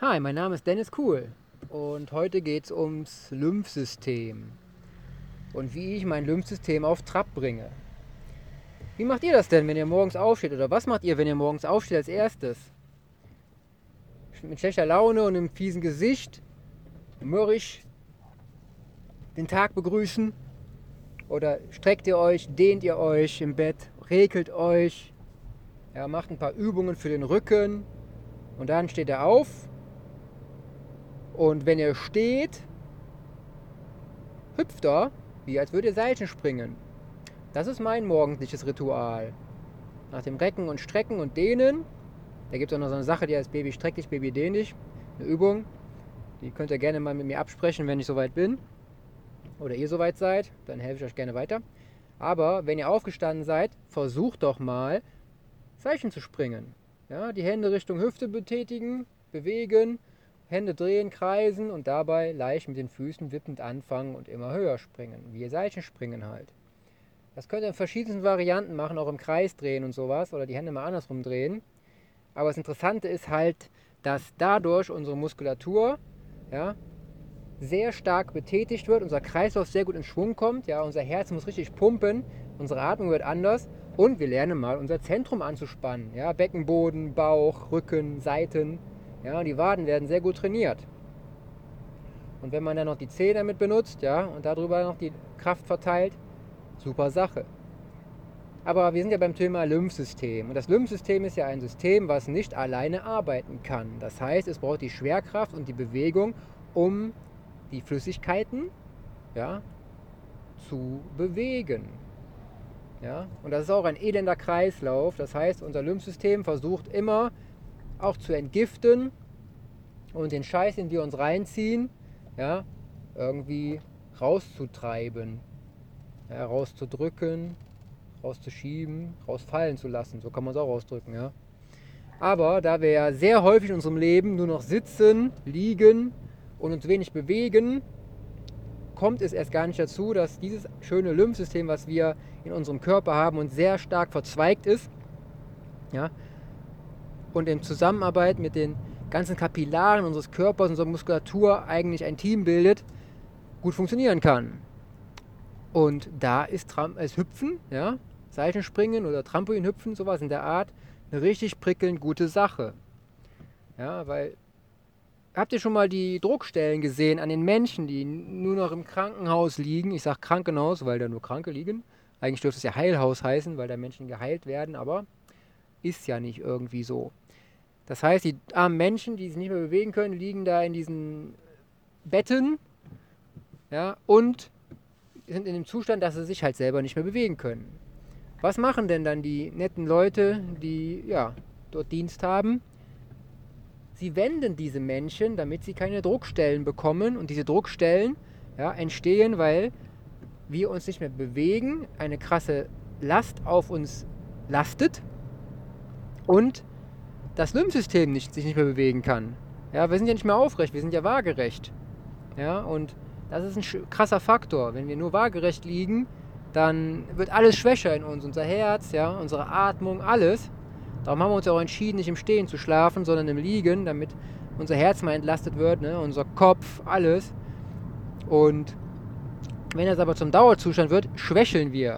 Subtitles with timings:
[0.00, 1.28] Hi, mein Name ist Dennis Kuhl
[1.68, 4.50] und heute geht es ums Lymphsystem
[5.52, 7.70] und wie ich mein Lymphsystem auf Trab bringe.
[8.96, 10.52] Wie macht ihr das denn, wenn ihr morgens aufsteht?
[10.52, 12.58] Oder was macht ihr, wenn ihr morgens aufsteht als erstes?
[14.42, 16.42] Mit schlechter Laune und einem fiesen Gesicht,
[17.20, 17.84] mürrisch,
[19.36, 20.32] den Tag begrüßen?
[21.28, 23.76] Oder streckt ihr euch, dehnt ihr euch im Bett,
[24.10, 25.12] regelt euch,
[25.94, 27.84] ja, macht ein paar Übungen für den Rücken
[28.58, 29.68] und dann steht er auf.
[31.34, 32.62] Und wenn er steht,
[34.56, 35.10] hüpft er,
[35.46, 36.76] wie als würde er Seilchen springen.
[37.52, 39.32] Das ist mein morgendliches Ritual.
[40.12, 41.84] Nach dem Recken und Strecken und Dehnen,
[42.50, 44.52] da gibt es auch noch so eine Sache, die heißt Baby streck dich, Baby dehn
[44.52, 44.74] dich.
[45.18, 45.64] Eine Übung,
[46.40, 48.58] die könnt ihr gerne mal mit mir absprechen, wenn ich soweit bin.
[49.58, 51.62] Oder ihr soweit seid, dann helfe ich euch gerne weiter.
[52.18, 55.02] Aber wenn ihr aufgestanden seid, versucht doch mal
[55.78, 56.74] Seilchen zu springen.
[57.08, 59.98] Ja, die Hände Richtung Hüfte betätigen, bewegen,
[60.48, 65.24] Hände drehen, kreisen und dabei leicht mit den Füßen wippend anfangen und immer höher springen.
[65.32, 66.52] Wie ihr Seilchen springen halt.
[67.34, 70.54] Das könnt ihr in verschiedensten Varianten machen, auch im Kreis drehen und sowas oder die
[70.54, 71.62] Hände mal andersrum drehen.
[72.34, 73.70] Aber das Interessante ist halt,
[74.02, 75.98] dass dadurch unsere Muskulatur
[76.50, 76.76] ja,
[77.60, 81.46] sehr stark betätigt wird, unser Kreislauf sehr gut in Schwung kommt, ja, unser Herz muss
[81.46, 82.24] richtig pumpen,
[82.58, 86.14] unsere Atmung wird anders und wir lernen mal unser Zentrum anzuspannen.
[86.14, 88.80] Ja, Beckenboden, Bauch, Rücken, Seiten.
[89.24, 90.86] Ja, die Waden werden sehr gut trainiert.
[92.42, 95.66] Und wenn man dann noch die Zähne damit benutzt, ja, und darüber noch die Kraft
[95.66, 96.12] verteilt,
[96.76, 97.46] super Sache.
[98.66, 100.48] Aber wir sind ja beim Thema Lymphsystem.
[100.48, 103.98] Und das Lymphsystem ist ja ein System, was nicht alleine arbeiten kann.
[103.98, 106.34] Das heißt, es braucht die Schwerkraft und die Bewegung,
[106.74, 107.14] um
[107.72, 108.70] die Flüssigkeiten
[109.34, 109.62] ja,
[110.68, 111.88] zu bewegen.
[113.02, 113.26] Ja?
[113.42, 115.16] Und das ist auch ein elender Kreislauf.
[115.16, 117.32] Das heißt, unser Lymphsystem versucht immer
[118.04, 119.10] auch zu entgiften
[120.12, 121.90] und den Scheiß, den wir uns reinziehen,
[122.36, 122.64] ja,
[123.14, 123.80] irgendwie
[124.20, 125.40] rauszutreiben,
[126.30, 127.56] ja, rauszudrücken,
[128.22, 130.20] rauszuschieben, rausfallen zu lassen.
[130.20, 131.14] So kann man es auch ausdrücken.
[131.14, 131.32] Ja.
[132.20, 136.12] Aber da wir ja sehr häufig in unserem Leben nur noch sitzen, liegen
[136.58, 137.82] und uns wenig bewegen,
[138.94, 143.14] kommt es erst gar nicht dazu, dass dieses schöne Lymphsystem, was wir in unserem Körper
[143.14, 144.88] haben und sehr stark verzweigt ist,
[145.92, 146.10] ja,
[147.34, 148.76] und in Zusammenarbeit mit den
[149.10, 152.84] ganzen Kapillaren unseres Körpers, unserer Muskulatur eigentlich ein Team bildet,
[153.62, 154.54] gut funktionieren kann.
[155.72, 157.98] Und da ist, Tram ist Hüpfen, ja,
[158.30, 160.68] Seilchenspringen oder Trampolinhüpfen, sowas in der Art,
[161.10, 162.74] eine richtig prickelnd gute Sache.
[163.76, 164.36] Ja, weil
[165.34, 169.58] Habt ihr schon mal die Druckstellen gesehen an den Menschen, die nur noch im Krankenhaus
[169.58, 169.90] liegen?
[169.90, 171.82] Ich sage Krankenhaus, weil da nur Kranke liegen.
[172.20, 175.06] Eigentlich dürfte es ja Heilhaus heißen, weil da Menschen geheilt werden, aber
[175.82, 177.10] ist ja nicht irgendwie so.
[177.86, 181.34] Das heißt, die armen Menschen, die sich nicht mehr bewegen können, liegen da in diesen
[182.04, 182.58] Betten
[183.70, 184.50] ja, und
[185.26, 187.66] sind in dem Zustand, dass sie sich halt selber nicht mehr bewegen können.
[188.40, 191.34] Was machen denn dann die netten Leute, die ja,
[191.70, 192.60] dort Dienst haben?
[193.94, 197.16] sie wenden diese Menschen, damit sie keine Druckstellen bekommen.
[197.16, 198.16] Und diese Druckstellen
[198.58, 199.72] ja, entstehen, weil
[200.48, 202.68] wir uns nicht mehr bewegen, eine krasse
[203.00, 204.06] Last auf uns
[204.48, 205.02] lastet
[206.26, 206.64] und
[207.34, 209.36] das Lymphsystem nicht, sich nicht mehr bewegen kann.
[209.72, 211.72] Ja, wir sind ja nicht mehr aufrecht, wir sind ja waagerecht.
[212.36, 212.94] Ja, und
[213.30, 214.74] das ist ein krasser Faktor.
[214.74, 216.06] Wenn wir nur waagerecht liegen,
[216.52, 218.24] dann wird alles schwächer in uns.
[218.24, 220.50] Unser Herz, ja, unsere Atmung, alles.
[221.04, 224.10] Darum haben wir uns auch entschieden, nicht im Stehen zu schlafen, sondern im Liegen, damit
[224.58, 225.98] unser Herz mal entlastet wird, ne?
[225.98, 227.34] unser Kopf, alles.
[228.28, 228.76] Und
[229.74, 231.96] wenn das aber zum Dauerzustand wird, schwächeln wir.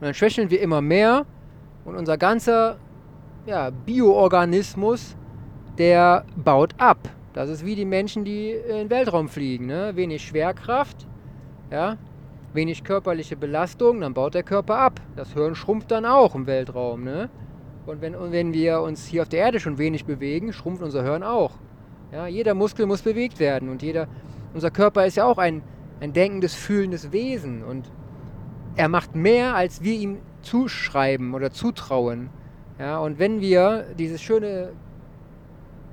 [0.00, 1.26] Und dann schwächeln wir immer mehr
[1.84, 2.78] und unser ganzer
[3.46, 5.16] ja, Bioorganismus,
[5.78, 6.98] der baut ab.
[7.32, 9.66] Das ist wie die Menschen, die in den Weltraum fliegen.
[9.66, 9.92] Ne?
[9.96, 11.06] Wenig Schwerkraft,
[11.70, 11.96] ja?
[12.52, 15.00] wenig körperliche Belastung, dann baut der Körper ab.
[15.16, 17.02] Das Hirn schrumpft dann auch im Weltraum.
[17.02, 17.28] Ne?
[17.86, 21.22] Und wenn, wenn wir uns hier auf der Erde schon wenig bewegen, schrumpft unser Hirn
[21.22, 21.52] auch.
[22.12, 24.06] Ja, jeder Muskel muss bewegt werden und jeder,
[24.54, 25.62] unser Körper ist ja auch ein,
[26.00, 27.90] ein denkendes, fühlendes Wesen und
[28.76, 32.30] er macht mehr, als wir ihm zuschreiben oder zutrauen.
[32.78, 34.72] Ja, und wenn wir dieses schöne,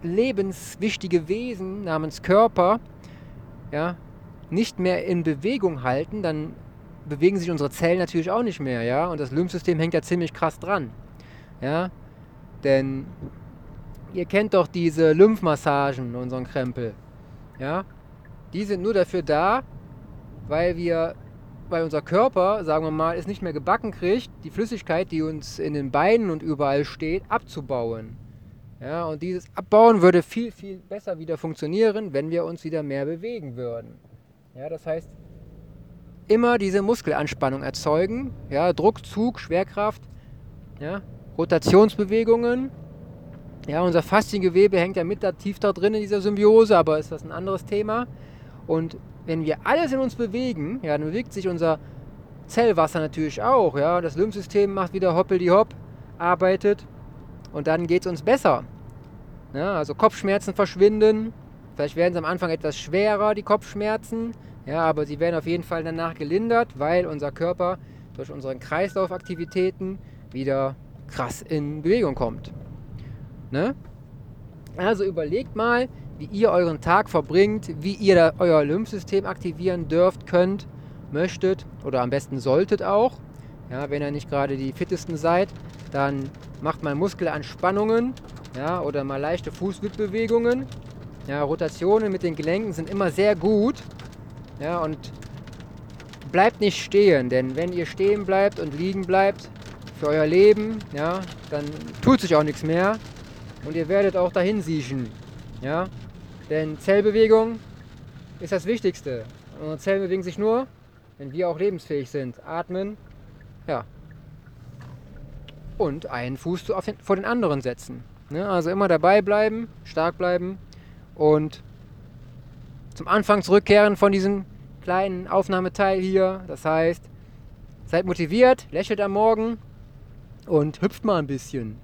[0.04, 2.80] lebenswichtige Wesen namens Körper
[3.72, 3.96] ja,
[4.50, 6.54] nicht mehr in Bewegung halten, dann
[7.06, 8.84] bewegen sich unsere Zellen natürlich auch nicht mehr.
[8.84, 9.08] Ja?
[9.08, 10.92] Und das Lymphsystem hängt ja ziemlich krass dran.
[11.62, 11.90] Ja?
[12.64, 13.06] Denn
[14.14, 16.94] ihr kennt doch diese Lymphmassagen, unseren Krempel.
[17.60, 17.86] Ja?
[18.54, 19.62] Die sind nur dafür da,
[20.48, 21.16] weil wir,
[21.72, 25.58] weil unser Körper, sagen wir mal, es nicht mehr gebacken kriegt, die Flüssigkeit, die uns
[25.58, 28.18] in den Beinen und überall steht, abzubauen.
[28.82, 33.06] Ja, und dieses Abbauen würde viel, viel besser wieder funktionieren, wenn wir uns wieder mehr
[33.06, 34.00] bewegen würden.
[34.56, 35.10] Ja, das heißt,
[36.28, 38.34] immer diese Muskelanspannung erzeugen.
[38.50, 40.02] Ja, Druck, Zug, Schwerkraft,
[40.80, 41.02] ja,
[41.38, 42.72] Rotationsbewegungen.
[43.68, 47.12] Ja, unser Fasziengewebe hängt ja mit da tief da drin in dieser Symbiose, aber ist
[47.12, 48.08] das ein anderes Thema.
[48.66, 51.80] Und wenn wir alles in uns bewegen, ja, dann bewegt sich unser
[52.48, 53.78] Zellwasser natürlich auch.
[53.78, 55.70] Ja, das Lymphsystem macht wieder hoppel die hopp,
[56.18, 56.86] arbeitet
[57.54, 58.64] und dann geht es uns besser.
[59.54, 61.34] Ja, also Kopfschmerzen verschwinden.
[61.76, 64.32] Vielleicht werden sie am Anfang etwas schwerer, die Kopfschmerzen.
[64.66, 67.78] Ja, aber sie werden auf jeden Fall danach gelindert, weil unser Körper
[68.16, 69.98] durch unsere Kreislaufaktivitäten
[70.32, 70.76] wieder
[71.08, 72.54] krass in Bewegung kommt.
[73.50, 73.76] Ne?
[74.78, 75.90] Also überlegt mal,
[76.22, 80.68] wie ihr euren Tag verbringt, wie ihr da euer Lymphsystem aktivieren dürft, könnt,
[81.12, 83.14] möchtet oder am besten solltet auch.
[83.72, 85.50] Ja, wenn ihr nicht gerade die fittesten seid,
[85.92, 86.30] dann
[86.62, 88.14] macht mal Muskelanspannungen
[88.56, 90.68] ja, oder mal leichte Fußwippbewegungen.
[91.28, 93.82] Ja, Rotationen mit den Gelenken sind immer sehr gut.
[94.60, 95.00] Ja, und
[96.32, 99.50] bleibt nicht stehen, denn wenn ihr stehen bleibt und liegen bleibt
[100.00, 101.20] für euer Leben, ja,
[101.50, 101.66] dann
[102.04, 103.00] tut sich auch nichts mehr
[103.66, 105.10] und ihr werdet auch dahin siechen.
[105.62, 105.88] Ja?
[106.52, 107.60] Denn Zellbewegung
[108.42, 109.24] ist das Wichtigste.
[109.62, 110.68] Unsere Zellen bewegen sich nur,
[111.18, 112.46] wenn wir auch lebensfähig sind.
[112.46, 112.98] Atmen,
[113.68, 113.86] ja.
[115.78, 118.04] Und einen Fuß den, vor den anderen setzen.
[118.30, 118.50] Ne?
[118.50, 120.58] Also immer dabei bleiben, stark bleiben
[121.16, 121.64] und
[122.96, 124.44] zum Anfang zurückkehren von diesem
[124.82, 126.44] kleinen Aufnahmeteil hier.
[126.48, 127.02] Das heißt,
[127.86, 129.58] seid motiviert, lächelt am Morgen
[130.48, 131.78] und hüpft mal ein bisschen.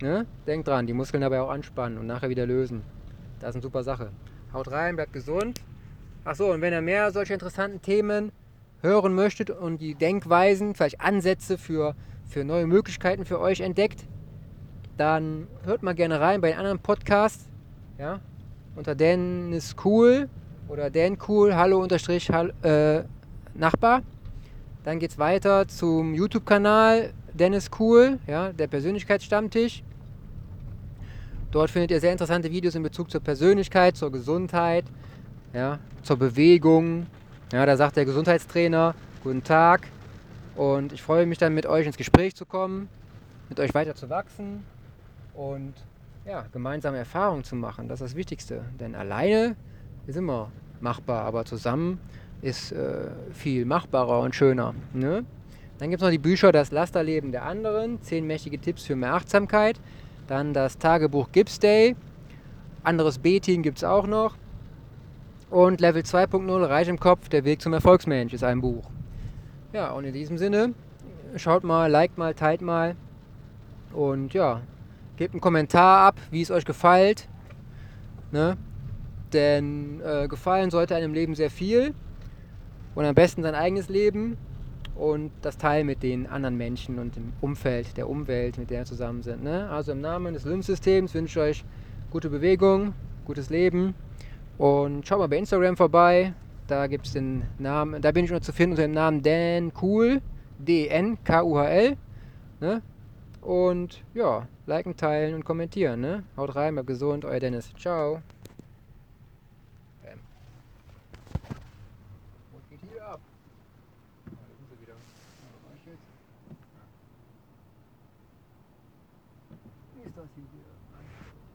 [0.00, 0.26] Ne?
[0.46, 2.84] Denkt dran, die Muskeln dabei auch anspannen und nachher wieder lösen.
[3.40, 4.10] Das ist eine super Sache.
[4.52, 5.60] Haut rein, bleibt gesund.
[6.24, 8.32] Achso, und wenn ihr mehr solche interessanten Themen
[8.80, 11.94] hören möchtet und die Denkweisen, vielleicht Ansätze für,
[12.28, 14.04] für neue Möglichkeiten für euch entdeckt,
[14.96, 17.46] dann hört mal gerne rein bei den anderen Podcasts.
[17.98, 18.20] Ja?
[18.74, 20.28] Unter Dennis Cool
[20.68, 23.02] oder Dan Cool, Hallo unterstrich äh,
[23.54, 24.02] Nachbar.
[24.84, 29.82] Dann geht es weiter zum YouTube-Kanal Dennis Cool, ja, der Persönlichkeitsstammtisch.
[31.56, 34.84] Dort findet ihr sehr interessante Videos in Bezug zur Persönlichkeit, zur Gesundheit,
[35.54, 37.06] ja, zur Bewegung.
[37.50, 38.94] Ja, da sagt der Gesundheitstrainer,
[39.24, 39.88] guten Tag.
[40.54, 42.90] Und ich freue mich dann mit euch ins Gespräch zu kommen,
[43.48, 44.66] mit euch weiter zu wachsen
[45.32, 45.72] und
[46.26, 47.88] ja, gemeinsame Erfahrungen zu machen.
[47.88, 48.60] Das ist das Wichtigste.
[48.78, 49.56] Denn alleine
[50.06, 51.98] ist immer machbar, aber zusammen
[52.42, 54.74] ist äh, viel machbarer und schöner.
[54.92, 55.24] Ne?
[55.78, 59.14] Dann gibt es noch die Bücher Das Lasterleben der anderen, 10 mächtige Tipps für mehr
[59.14, 59.80] Achtsamkeit.
[60.26, 61.96] Dann das Tagebuch Gibbs Day.
[62.82, 64.36] Anderes B-Team gibt es auch noch.
[65.50, 68.90] Und Level 2.0 Reich im Kopf, der Weg zum Erfolgsmensch ist ein Buch.
[69.72, 70.74] Ja, und in diesem Sinne,
[71.36, 72.96] schaut mal, liked mal, teilt mal.
[73.92, 74.62] Und ja,
[75.16, 77.28] gebt einen Kommentar ab, wie es euch gefällt.
[78.32, 78.56] Ne?
[79.32, 81.94] Denn äh, gefallen sollte einem Leben sehr viel.
[82.94, 84.36] Und am besten sein eigenes Leben
[84.98, 88.84] und das Teil mit den anderen Menschen und dem Umfeld, der Umwelt, mit der wir
[88.86, 89.42] zusammen sind.
[89.42, 89.68] Ne?
[89.68, 91.64] Also im Namen des Lymphsystems wünsche ich euch
[92.10, 92.94] gute Bewegung,
[93.24, 93.94] gutes Leben
[94.58, 96.32] und schaut mal bei Instagram vorbei.
[96.66, 99.72] Da gibt es den Namen, da bin ich noch zu finden unter dem Namen Dan
[99.80, 100.20] Cool,
[100.58, 101.96] D-N-K-U-H-L.
[102.60, 102.82] Ne?
[103.42, 106.00] Und ja, liken, teilen und kommentieren.
[106.00, 106.24] Ne?
[106.36, 107.72] Haut rein, bleibt gesund, euer Dennis.
[107.78, 108.22] Ciao.
[120.18, 121.45] Oh, es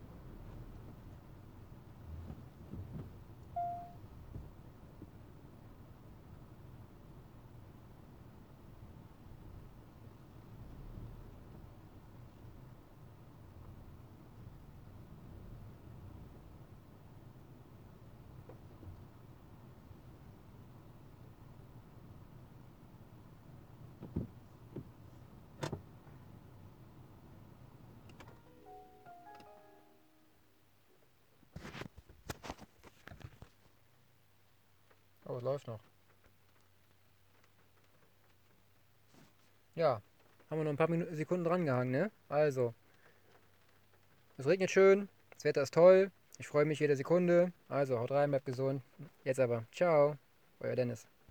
[35.42, 35.80] läuft noch.
[39.76, 40.02] Ja,
[40.50, 42.12] haben wir noch ein paar Minuten, Sekunden dran gehangen, ne?
[42.30, 42.74] Also,
[44.38, 47.54] es regnet schön, das Wetter ist toll, ich freue mich jede Sekunde.
[47.70, 48.82] Also, haut rein, bleibt gesund.
[49.24, 50.18] Jetzt aber, ciao,
[50.60, 51.12] euer Dennis.